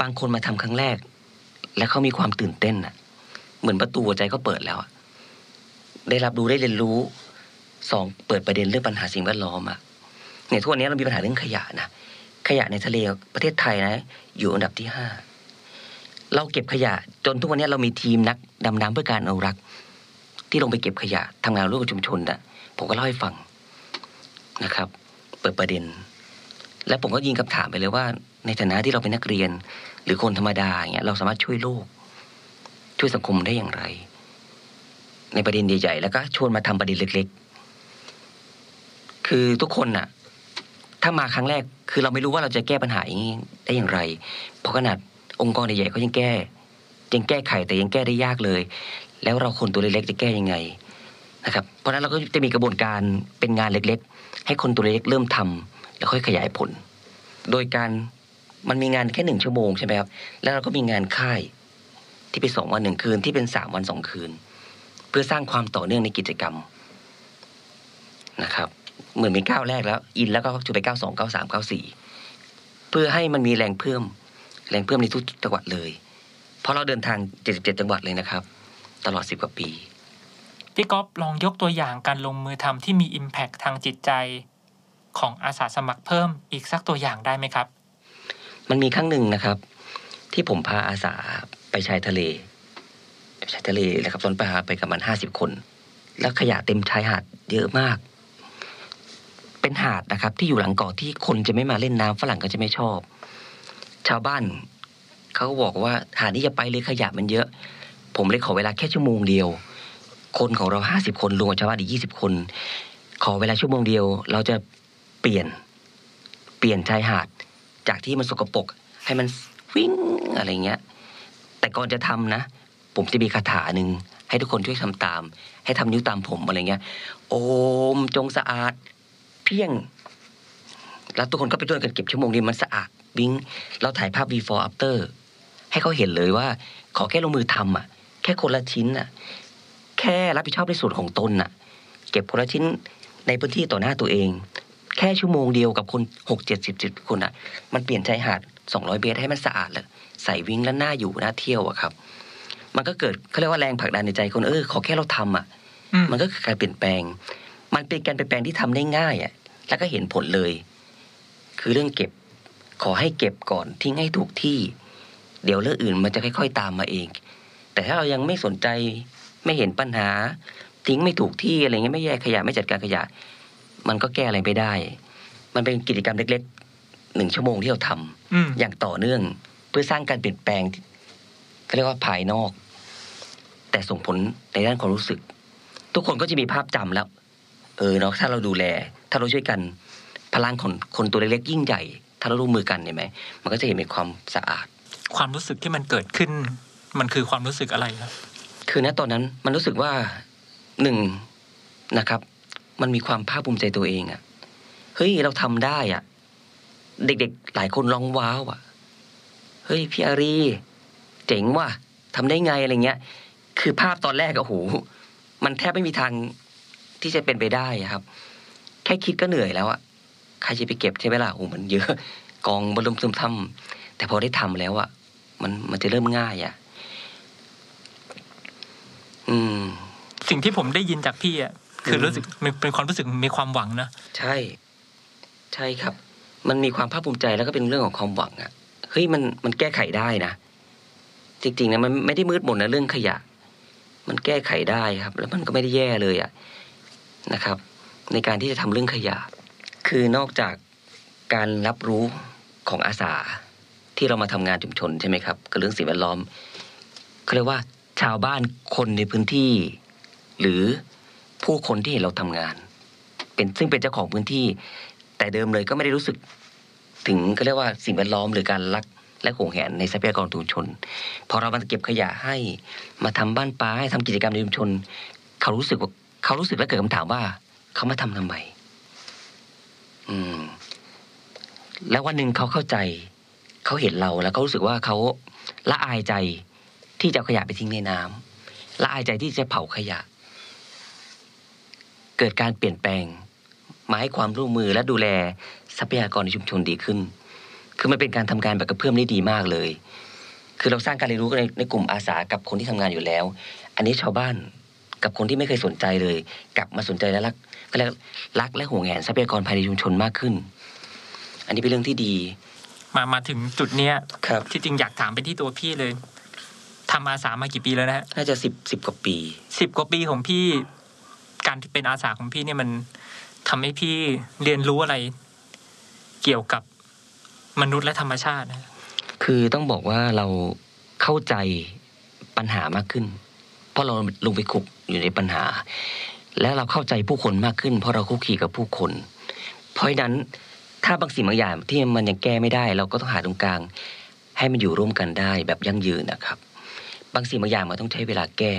[0.00, 0.96] บางคนมาทำครั้งแรก
[1.76, 2.94] และเขามีความตื่นเต้นอะ
[3.60, 4.78] เหมือนประตูหัวใจก็เปิดแล้ว
[6.10, 6.96] ได้รับรู้ได้เรียนรู้
[7.90, 9.78] สองเปิดประเด็นเรื่องปัญหาสิ่งแวดล้อมอะ
[10.48, 11.88] เนี่ยทุกวันนี้เรามีปัญหาเรื่องขยะนะ
[12.48, 12.96] ขยะในทะเล
[13.34, 14.02] ประเทศไทยนะ
[14.38, 15.06] อยู่อันดับที่ห้า
[16.34, 16.94] เราเก็บขยะ
[17.26, 19.60] จนทุกวันนี้เรามีทีมนักดำน้ำเพื่อการอนุรักษ์
[20.52, 22.38] ที่ลงไปเก็บขยะทำงานร่วมกับชุมชนนะ
[22.76, 23.34] ผมก็เล่าให้ฟัง
[24.64, 24.88] นะครับ
[25.40, 25.84] เปิดประเด็น
[26.88, 28.04] และผมก็ยิงคำถามไปเลยว่า
[28.46, 29.50] ในฐานะที่เราเป็นนักเรียน
[30.04, 31.84] หรือคนธรรมดาอย่างเงี้ยเราสามารถช่วยโลก
[32.98, 33.82] ช่วยสังคมได้อย่างไร
[35.34, 37.26] ในประเด็นใหญ่ๆแล้วก็ชวนมาทำประเด็นเล็ก
[38.46, 40.06] ๆ คือทุกคนน่ะ
[41.02, 43.32] ถ้ามาครั้งแรกคือเราไม่รู้ว่าเราจะแก้ปัญหาอย่างนี้
[43.64, 43.98] ได้อย่างไร
[44.60, 44.96] เพราะขนาด
[45.42, 46.32] องค์กรใหญ่ๆเขายังแก้
[47.14, 48.60] ยังแก้ไขแต่ยังแก้ได้ยากเลย
[49.24, 50.54] แล้วเราคนตัวเล็กๆจะแก้ยังไง
[51.46, 53.00] นะครับเพราะนั้นเราก็จะมีกระบวนการ
[53.40, 56.70] เป็นงานเล็กๆ ให้คนตัวเล็กเริ่มทำแล้วค่อยขยายผล
[57.50, 57.90] โดยการ
[58.68, 60.08] มันมีงานแค่หนึ่งชั่วโมงใช่ไหมครับ
[60.42, 61.40] แล้วเราก็มีงานค่าย
[62.32, 64.30] ที่เป็นสองวันหนึ่งคืนที่เป็นสามวันสองคืน
[65.10, 66.54] เพื่อสร้างความต่อเนื่องในกิจกรรม
[68.42, 68.68] นะครับ
[69.16, 71.84] เหมือนเป็นก้าวแรกแล้ว อินแล้วก็จะไปก้าวสองก้าวสามก้าวสี่
[72.90, 74.02] เพื่อให้มันมีแรงเพิ่ม
[74.70, 75.90] แรงเพิ่มในทุกจังหวัดเลย
[76.60, 78.42] เพราะเราเดินทาง77จังหวัดเลยนะครับ
[79.06, 79.68] ตลอด10กว่าปี
[80.74, 84.10] พี่ก๊อฟลองยกตัวอย่างการลงมือทำที่มี Impact ทางจิตใจ
[85.18, 87.66] ของอาสาสมัครเพิ่มอีกสักตัวอย่างได้ไหมครับ
[88.70, 89.56] มันมีครั้งหนึ่งนะครับ
[90.32, 91.14] ที่ผมพาอาสา
[91.70, 92.20] ไปชายทะเล
[93.52, 95.50] ชายทะเลนะครับตอนพาไปกับมันห้าสิบคน
[96.20, 97.96] แล้วขยะเต็มชายหาดเยอะมาก
[99.60, 102.98] เป็นหาดนะครับ ที่อยู่หลังเกาะที่คนจะไม่มาเล่นน้ำฝรั่งก็จะไม่ชอบ
[104.08, 104.42] ชาวบ้าน
[105.34, 107.46] เขาก็บอกว่าหาดนี้จะไปเลยขยะมันเยอะ
[108.16, 109.48] ผมเลยขอเวลาแค่ชั่วโมงเดียว
[110.38, 112.32] คนของเราห้าสิบคนรวมกับชาวบ้านอีกยี่สิบคน
[113.24, 114.56] ขอเวลาชั่วโมงเดียว เราจะ
[115.20, 115.46] เปลี่ยน
[116.58, 117.26] เปลี่ยนชายหาด
[117.88, 118.66] จากที่มันสกปรก
[119.04, 119.26] ให้มัน
[119.76, 119.92] วิ่ง
[120.36, 120.80] อะไรเงี้ย
[121.60, 122.42] แต่ก่อนจะทำนะ
[122.96, 123.88] ผมจะมีคาถาหนึ่ง
[124.28, 125.22] ให้ทุกคนช่วยทำตาม
[125.64, 126.80] ให้ทำนิ้วตามผมอะไรเงี้ย
[127.28, 127.34] โอ
[127.96, 128.72] มจงสะอาด
[129.44, 129.70] เพียง
[131.16, 133.32] แล้วทุกคนก็ไปช่วยกันเก็บชั่วโมงนี้มันสะอาดวิ่ง
[133.82, 134.96] เราถ่ายภาพ before after
[135.72, 136.46] ให้เขาเห็นเลยว่า
[136.96, 137.86] ขอแค่ลงมือทำอะ
[138.22, 139.08] แค่คนละชิ้นอะ
[140.00, 141.50] แค่รับผิดชอบในส่วนของตนอะ
[142.12, 142.64] เก็บคนละชิ้น
[143.26, 144.28] ในพื้นที่ต่อหน้าตัวเอง
[144.98, 147.32] แค่ชั่วโมงเดียวกับคนหกเจ็ดสิบสิบคนอะ
[147.74, 148.40] มันเปลี่ยนชายหาด
[148.72, 149.86] สองร้อยเมตรให้มันสะอาดเลย
[150.24, 151.92] ใส่วิ่งแล้วน่าอยู่น่าเที่ยวอะครับ
[152.76, 155.44] มันก็เกิดเขาเรียกว่าแรงผลักดันในใจคนเออขอแค่เราทำอะ
[155.94, 157.02] อืมมันก็คือการเปลี่ยนแปลง
[157.74, 159.32] มันเป็นการเปลี่ยนแปลงที่ทำได้ง่ายอะ
[159.68, 160.52] แล้วก็เห็นผลเลย
[161.60, 162.10] คือเรื่องเก็บ
[162.82, 164.58] ขอให้เก็บก่อนทิ้งให้ถูกที่
[165.44, 167.06] เดี๋ยวเรื่องอื่นมันจะค่อย ๆ ตามมาเอง
[167.72, 168.68] แต่ถ้าเรายังไม่สนใจ
[169.44, 170.08] ไม่เห็นปัญหา
[170.86, 173.02] ทิ้งไม่ถูกที่อะไรเงี้ยไม่แยกขยะไม่จัดการขยะ
[173.88, 174.72] มันก็แก้อะไรไม่ได้
[175.54, 179.20] มันเป็นกิจกรรมเล็กๆหนึ่งชั่วโมงที่เราทำอืมอย่างต่อเนื่อง
[179.70, 180.82] เพื่อสร้างการเปลี่ยนแปลงที่
[181.66, 182.50] เขาเรียกว่าภายนอก
[183.70, 184.16] แต่ส่งผล
[184.52, 185.20] ในด้านความรู้สึก
[185.94, 187.06] ทุกคนก็จะมีภาพจำแล้ว
[187.78, 188.64] เออเนาะถ้าเราดูแล
[189.10, 189.60] ถ้าเราช่วยกัน
[190.34, 191.82] พลังของคนตัวเล็กๆยิ่งใหญ่
[192.20, 193.04] ถ้าเราร่วมมือกันเห็นไหม
[193.42, 194.66] มันก็จะเห็นเป็นความสะอาด
[195.16, 196.30] ความรู้สึกที่มันเกิดขึ้น
[196.98, 198.12] มันคือความรู้สึกอะไรครับ
[198.70, 199.92] คือณตอนนั้นมันรู้สึกว่า
[200.82, 200.98] หนึ่ง
[201.98, 202.20] นะครับ
[202.82, 204.20] มันมีความภาคภูมิใจตัวเองอะ
[204.96, 206.02] เฮ้ยเราทำได้อะ
[207.06, 208.60] เด็กๆ หลายคนร้องว้าวอะ
[209.66, 210.36] เฮ้ยพี่อารี
[211.26, 211.68] เจ๋งว่ะ
[212.16, 212.98] ทำได้ไงอะไรเงี้ย
[213.60, 214.54] คือภาพตอนแรกอะโห
[215.44, 216.12] มันแทบไม่มีทาง
[217.02, 218.02] ที่จะเป็นไปได้ครับ
[218.84, 219.78] แค่คิดก็เหนื่อยแล้วอะ
[220.42, 221.88] ใครจะไปเก็บใช่ไหมล่ะโอ้มันเยอะ
[222.46, 224.88] กองบรมซึมทำแต่พอได้ทำแล้วอะ
[225.42, 226.54] มันมันจะเริ่มง่ายอะ
[229.30, 229.60] อืม
[230.28, 231.52] สิ่งที่ผมได้ยินจากพี่อะ
[231.86, 234.34] คืออืมรู้สึกมันเป็นความรู้สึกมีความหวังนะใช่
[235.54, 235.94] ใช่ครับ
[236.48, 238.50] มันมีความภาคภูมิใจแล้วก็เป็นเรื่องของความหวังอะ
[238.90, 240.32] เฮ้ยมันมันแก้ไขได้นะ
[241.42, 243.16] จริงๆนะมันไม่ได้มืดมนนะเรื่องขยะ
[244.08, 246.30] มันแก้ไขได้ครับ แล้วมันก็ไม่ได้แย่เลยอะ
[247.34, 247.56] นะครับ
[248.12, 249.16] ในการที่จะทำเรื่องขยะ
[249.88, 250.54] คือนอกจาก
[251.34, 252.04] การรับรู้
[252.68, 253.12] ของอาสา
[253.96, 256.18] ที่เรามาทำงานชุมชนใช่ไหมครับกับเรื่องสิ่งแวดล้อม
[257.24, 257.58] เขาเรียกว่า
[258.00, 258.40] ชาวบ้าน
[258.76, 259.52] คนในพื้นที่
[260.40, 260.62] หรือ
[261.44, 262.54] ผู้คนที่เห็นเราทำงาน
[263.34, 264.46] เป็นซึ่งเป็นเจ้าของพื้นที่
[265.18, 266.16] แต่เดิมเลยก็ไม่ได้รู้สึก
[267.06, 268.84] ถึงก็เรียกว่าสิ่งแวดล้อมหรือการรัก
[269.22, 270.66] และหวงแหนในทรัพยากรชุมชน
[271.28, 272.36] พอเรามาเก็บขยะให้
[273.04, 274.68] มาทำบ้านปลาให้ทำกิจกรรมในชุมชน
[275.42, 275.90] เขารู้สึกว่า
[276.24, 277.22] เขารู้สึกและเกิดคำถามว่า
[277.74, 278.34] เขามาทำทำไม
[280.08, 280.38] อืม
[281.90, 282.76] แล้ววันหนึ่งเขาเข้าใจ
[283.64, 284.96] เขาเห็นเราแล้วเขารู้สึกว่าเขา
[285.70, 286.14] ละอายใจ
[287.02, 289.98] ที่จะเอาขยะไปทิ้งในน้ำละอายใจที่จะเผาขยะ
[292.18, 293.04] เกิดการเปลี่ยนแปลง
[293.90, 295.06] มาให้ความร่วมมือและดูแล
[295.78, 296.98] ทรัพยากรในชุมชนดีขึ้น
[297.78, 299.68] คือมันเป็นการทำงานแบบกระเพื่อมได้ดีมากเลย
[300.60, 303.24] คือเราสร้างการเรียนรู้ในในกลุ่มอาสากับคนที่ทำงานอยู่แล้ว
[303.76, 304.34] อันนี้ชาวบ้าน
[305.02, 306.16] กับคนที่ไม่เคยสนใจเลย
[306.56, 307.34] กลับมาสนใจและรัก
[307.70, 307.90] ก็เรียก
[308.40, 310.34] รักและห่วงแหนทรัพยากรภายในชุมชนมากขึ้น
[311.46, 312.14] อันนี้เป็นเรื่องที่ดี
[312.96, 313.94] มามาถึงจุดเนี้ย
[314.26, 315.92] ครับที่จริงอยากถามไปที่ตัวพี่เลย
[316.92, 319.16] ทำอาสามากี่ปีแล้วนะฮะน่าจะสิบสิบกว่าปี
[319.58, 320.44] สิบกว่าปีของพี่
[321.46, 322.68] การที่เป็นอาสาของพี่เนี่ยมัน
[323.48, 323.94] ทำให้พี่
[324.44, 324.96] เรียนรู้อะไร
[326.24, 326.62] เกี่ยวกับ
[327.60, 328.62] มนุษย์และธรรมชาตินะ
[329.24, 330.26] คือต้องบอกว่าเรา
[331.02, 331.34] เข้าใจ
[332.36, 333.04] ปัญหามากขึ้น
[333.72, 333.94] เพราะเรา
[334.26, 335.44] ลงไปคุกอยู่ในปัญหา
[336.40, 338.92] และเราเข้าใจผู้คนมากขึ้น เพราะเราคุกคีกับผู้คน
[339.74, 340.14] เพราะฉะนั้น
[340.84, 343.60] ถ้าบางสิ่งบางอย่างที่มันยังแก้ไม่ได้ เราก็ต้องหาตรงกลาง
[344.38, 346.38] ให้มันอยู่ร่วมกันได้แบบยั่งยืนนะครับ
[347.14, 348.54] บางสิ่งบางอย่างมันต้องใช้เวลาแก้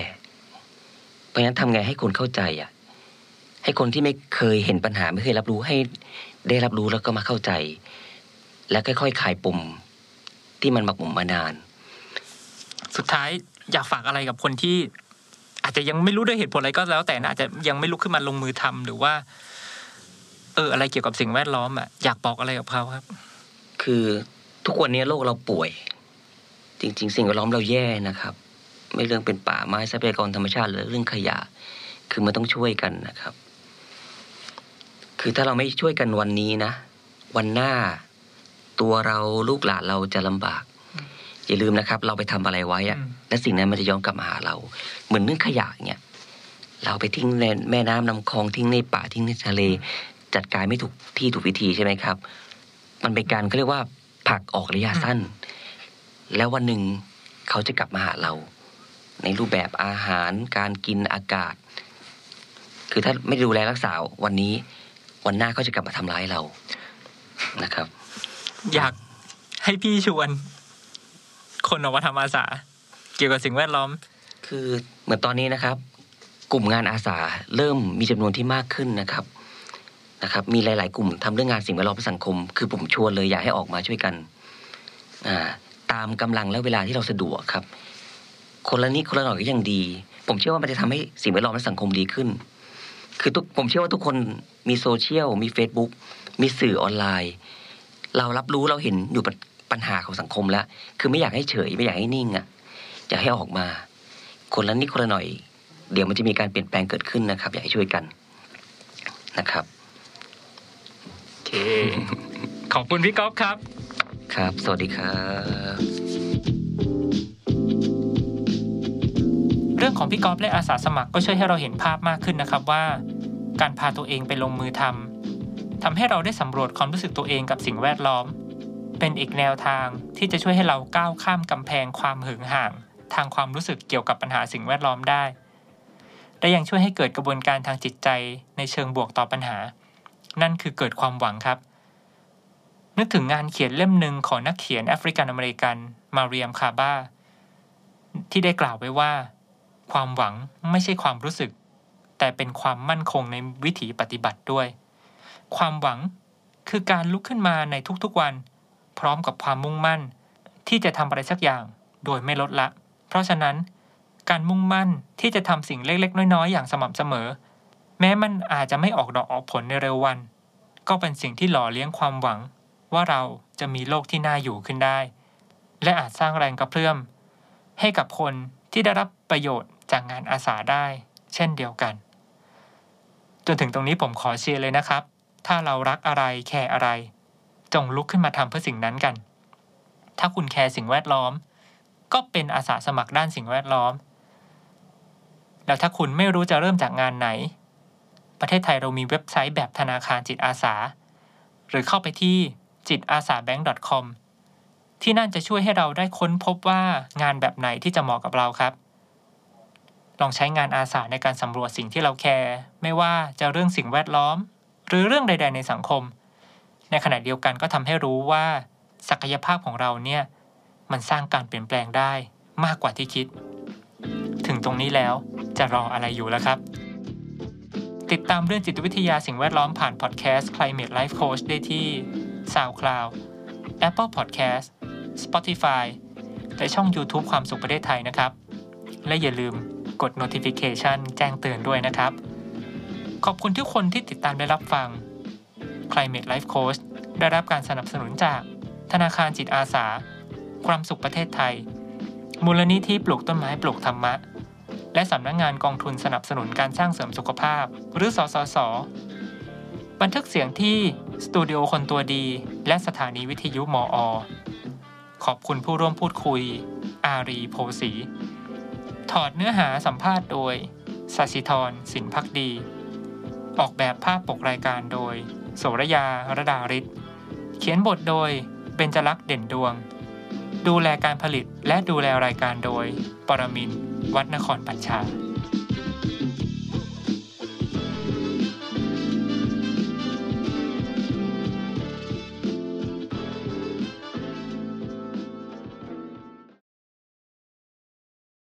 [1.30, 2.70] เพราะฉะนั้นทำไงให้คนเข้าใจอะ
[3.64, 5.76] ให้คนที่ไม่เคยเห็นปัญหาไม่เคยรับรู้ให้
[6.50, 7.52] ได้รับรู้แล้วก็มาเข้าใจ
[8.72, 9.60] และค่อยๆคลายปม
[10.62, 11.54] ที่มันหมักหมมมานาน
[12.98, 13.30] สุดท้าย
[13.72, 14.78] อยากฝากอะไรกับคนที่
[15.64, 19.14] อาจจะยังไม่รู้ด้วยเหตุผลอะไรก็แล้ว แต่นะอาจจะยังไม่ลุกขึ้นมาลงมือทำหรือว่า
[20.56, 23.04] เออ อะไรเกี่ยวกับสิ่งแวดล้อมอะอยากบอกอะไรกับเขาครับ
[23.84, 24.04] คือ
[24.66, 25.70] ทุกวันนี้โลกเราป่วย
[26.82, 28.34] จริง ๆ สิ่งแวดล้อมเราแย่นะครับ
[28.94, 31.38] ไม่เรื่องเป็นป่าไม้ทรัพยากรธรรมชาติหรือเรื่องขยะ
[32.12, 33.34] คือมันต้องช่วยกันนะครับ
[35.20, 36.72] คือถ้าเราไม่ช่วยกันวันนี้นะ
[37.36, 37.72] วันหน้า
[38.80, 39.18] ตัวเรา
[39.50, 40.64] ลูกหลานเราจะลำบาก
[41.48, 44.56] อย่าลืมนะครับ เราไปทำอะไรไว้อะอืมและสิ่งนั้นมันจะย้อนกลับมาหาเรา
[45.08, 46.00] เหมือนเรื่องขยะเนี่ย
[46.86, 49.62] เราไปทิ้งในแม่น้ำลำคลองทิ้งในป่าทิ้งในทะเล
[50.36, 52.18] จัดการไม่ถูกที่ถูกวิธีใช่ไหมครับ
[53.04, 53.82] มันเป็นการเขาเรียกว่า
[54.28, 55.20] ผลักออกระยะสั้น
[56.36, 56.82] แล้ววันหนึ่ง
[57.50, 58.34] เขาจะกลับมาหาเรา
[59.24, 61.54] ในรูปแบบอาหารการกินอากาศ
[62.92, 63.92] คือถ้าไม่ดูแลรักษา
[64.24, 64.54] วันนี้
[65.26, 66.42] วันหน้าเขาจะกลับมาทำร้ายเรา
[67.64, 67.88] นะครับ
[68.76, 68.94] อยาก
[69.64, 70.30] ให้พี่ชวน
[71.70, 72.44] คนออกมาทำอาสา
[73.16, 73.90] เกี่ยวกับสิ่งแวดล้อม
[74.48, 74.66] คือ
[75.04, 75.76] เหมือนตอนนี้นะครับ
[76.52, 77.18] กลุ่มงานอาสา
[77.58, 79.26] เริ่มมีจำนวนที่มากขึ้นนะครับ
[80.24, 84.14] นะครับมีหลาย ๆ กลุ่มทำเรื่องงานสิ่งแวดล้อมและสังคม คือผมชวนเลยอยากให้ออกมาช่วยกัน
[85.28, 85.48] อ่า
[85.92, 87.64] ตามกำลังและเวลาที่เราสะดวกครับ
[88.70, 89.82] คนละนิดคนละหน่อยก็ยังดี
[90.28, 92.28] ผมเชื่อว่ามันจะทำให้สิ่งแวดล้อมและสังคมดีขึ้น
[93.22, 94.16] คือทุกผมเชื่อว่าทุกคน
[94.70, 95.90] มีโซเชียลมี Facebook
[96.42, 97.34] มีสื่อออนไลน์
[98.18, 99.36] เรารับรู้เราเห็นอยู่ปัญ
[99.72, 100.66] ปัญหาของสังคมแล้ว
[101.00, 102.46] คือไม่อยากให้เฉยไม่อยากให้นิ่งอะ
[103.10, 103.66] อยากให้ออกมา
[104.54, 105.26] คนละนิดคนละหน่อย
[105.94, 108.04] เดี๋ยวมันจะมีการเปลี่ยนแปลงเกิดขึ้นนะครับ อยากให้ช่วยกัน
[109.38, 109.66] นะครับ
[111.30, 111.52] โอเค
[112.74, 113.58] ขอบคุณพี่ก๊อฟครับ
[114.36, 115.16] ครับ สวัสดีครั
[115.78, 115.93] บ
[119.86, 122.84] รื่องของพี่ก๊อฟและอาสาสมัครก็ช่วยให้เราเห็นภาพมากขึ้นนะครับว่า
[123.62, 128.26] การพาตัวเองไปลงมือทำทำให้เราได้สำรวจความรู้สึกตัวเองกับสิ่งแวดล้อม
[129.00, 132.72] เป็นอีกแนวทางที่จะช่วยให้เราก้าวข้ามกำแพงความหึงห่าง
[133.14, 135.24] ทางความรู้สึกเกี่ยวกับปัญหาสิ่งแวดล้อมได้
[136.40, 138.10] และยังช่วยให้เกิดกระบวนการทางจิตใจ
[138.58, 139.58] ในเชิงบวกต่อปัญหา
[140.42, 141.58] นั่นคือเกิดความหวังครับ
[142.98, 145.76] นึกถึงงานเขียนเล่มหนึ่งของนักเขียนแอฟริกันอเมริกัน
[146.16, 146.94] มาเรียมคาบ้า
[148.32, 149.12] ที่ได้กล่าวไว้ว่า
[149.94, 150.34] ความหวัง
[150.72, 151.52] ไม่ใช่ความรู้สึก
[152.18, 154.68] แต่เป็นความมั่นคงในวิถีปฏิบัติด้วย
[155.56, 156.00] ความหวัง
[156.70, 158.34] คือการลุกขึ้นมาในทุกๆวัน
[159.00, 160.02] พร้อมกับความมุ่งมั่น
[160.68, 161.64] ที่จะทำอะไรสักอย่าง
[162.06, 162.68] โดยไม่ลดละ
[163.08, 163.56] เพราะฉะนั้น
[164.30, 164.90] การมุ่งมั่น
[165.22, 167.28] ที่จะทำสิ่งเล็กๆ น้อยๆ อย่างสม่ำเสมอ
[168.00, 170.18] แม้มันอาจจะไม่ออกดอกออกผลในเร็ววัน
[170.88, 172.40] ก็เป็นสิ่งที่หล่อเลี้ยงความหวัง
[172.94, 173.22] ว่าเรา
[173.60, 174.98] จะมีโลกที่น่าอยู่ขึ้นได้
[175.84, 176.98] และอาจสร้างแรงกระเพื่อม
[177.80, 178.34] ให้กับคน
[178.72, 180.86] ที่ได้รับประโยชน์ จากงานอาสาได้
[181.34, 181.94] เช่นเดียวกัน
[183.46, 185.04] จนถึงตรงนี้ผมขอเชียร์เลยนะครับ
[185.48, 186.90] ถ้าเรารักอะไรแคร์อะไร
[187.74, 189.16] จงลุกขึ้นมาทำเพื่อสิ่งนั้นกัน
[190.20, 191.32] ถ้าคุณแคร์สิ่งแวดล้อม
[192.14, 193.94] ก็เป็นอาสาสมัครด้านสิ่งแวดล้อม
[195.66, 197.30] แล้วถ้าคุณไม่รู้จะเริ่มจากงานไหน
[198.40, 200.74] ประเทศไทยเรามีเว็บไซต์แบบธนาคารจิตอาสา
[201.70, 202.38] หรือเข้าไปที่
[202.90, 204.06] จิตอาสาแบงก์ .com
[205.02, 206.82] ที่นั่นจะช่วยให้เราได้ค้นพบว่า
[207.22, 208.74] งานแบบไหนที่จะเหมาะกับเราครับ
[210.22, 214.38] ลองใช้งานอาสาในการสำรวจสิ่งที่เราแคร์ไม่ว่าจะเรื่องสิ่งแวดล้อม
[214.88, 216.04] หรือเรื่องใด ๆ ในสังคม
[216.92, 218.46] ในขณะเดียวกันก็ทำให้รู้ว่า
[219.10, 220.24] ศักยภาพของเราเนี่ย
[220.92, 222.12] มันสร้างการเปลี่ยนแปลงได้
[222.66, 223.28] มากกว่าที่คิด
[224.48, 225.14] ถึงตรงนี้แล้ว
[225.58, 226.58] จะรออะไรอยู่แล้วครับ
[228.12, 231.88] ติดตามเรื่องจิตวิทยาสิ่งแวดล้อมผ่านพอดแคสต์ Climate Life Coach ได้ที่
[232.54, 233.10] SoundCloud
[233.88, 234.66] Apple Podcast
[235.24, 235.86] Spotify
[236.58, 238.32] และช่อง YouTube ความสุขประเทศไทยนะครับ
[239.08, 239.56] และอย่าลืม
[240.02, 242.12] กด notification แจ้งเตือนด้วยนะครับ
[243.26, 244.88] ขอบคุณทุกคนที่ติดตามได้รับฟัง
[245.92, 246.80] Climate Life Coach
[247.20, 248.42] ได้รับการสนับสนุนจาก
[248.92, 249.86] ธนาคารจิตอาสา
[250.68, 251.54] ความสุขประเทศไทย
[252.46, 254.14] มูลนิธิปลูกต้นไม้ปลูกธรรมะ
[254.96, 258.58] และสำนักงงานกองทุนสนับสนุนการสร้างเสริมสุขภาพ หรือสสส
[260.02, 260.78] บันทึกเสียงที่
[261.26, 262.26] สตูดิโอคนตัวดี
[262.68, 263.98] และสถานีวิทยุมอ
[265.26, 266.42] ขอบคุณผู้ร่วมพูดคุย
[267.06, 267.92] อารีโพสี
[269.18, 270.56] ถอดเนื้อหาสัมภาษณ์โดย
[271.16, 272.50] สัชิธรสินพักดี
[273.60, 275.16] ออกแบบภาพปกรายการโดย
[275.58, 276.06] โสรยา
[276.38, 276.86] ระดาริศ
[277.60, 278.30] เขียนบทโดย
[278.76, 279.74] เบญจลักษณ์เด่นดวง
[280.68, 282.86] ดูแลการผลิตและดูแลรายการโดย
[283.28, 283.80] ปรมินทร์
[284.16, 285.00] วัดนครปัญชา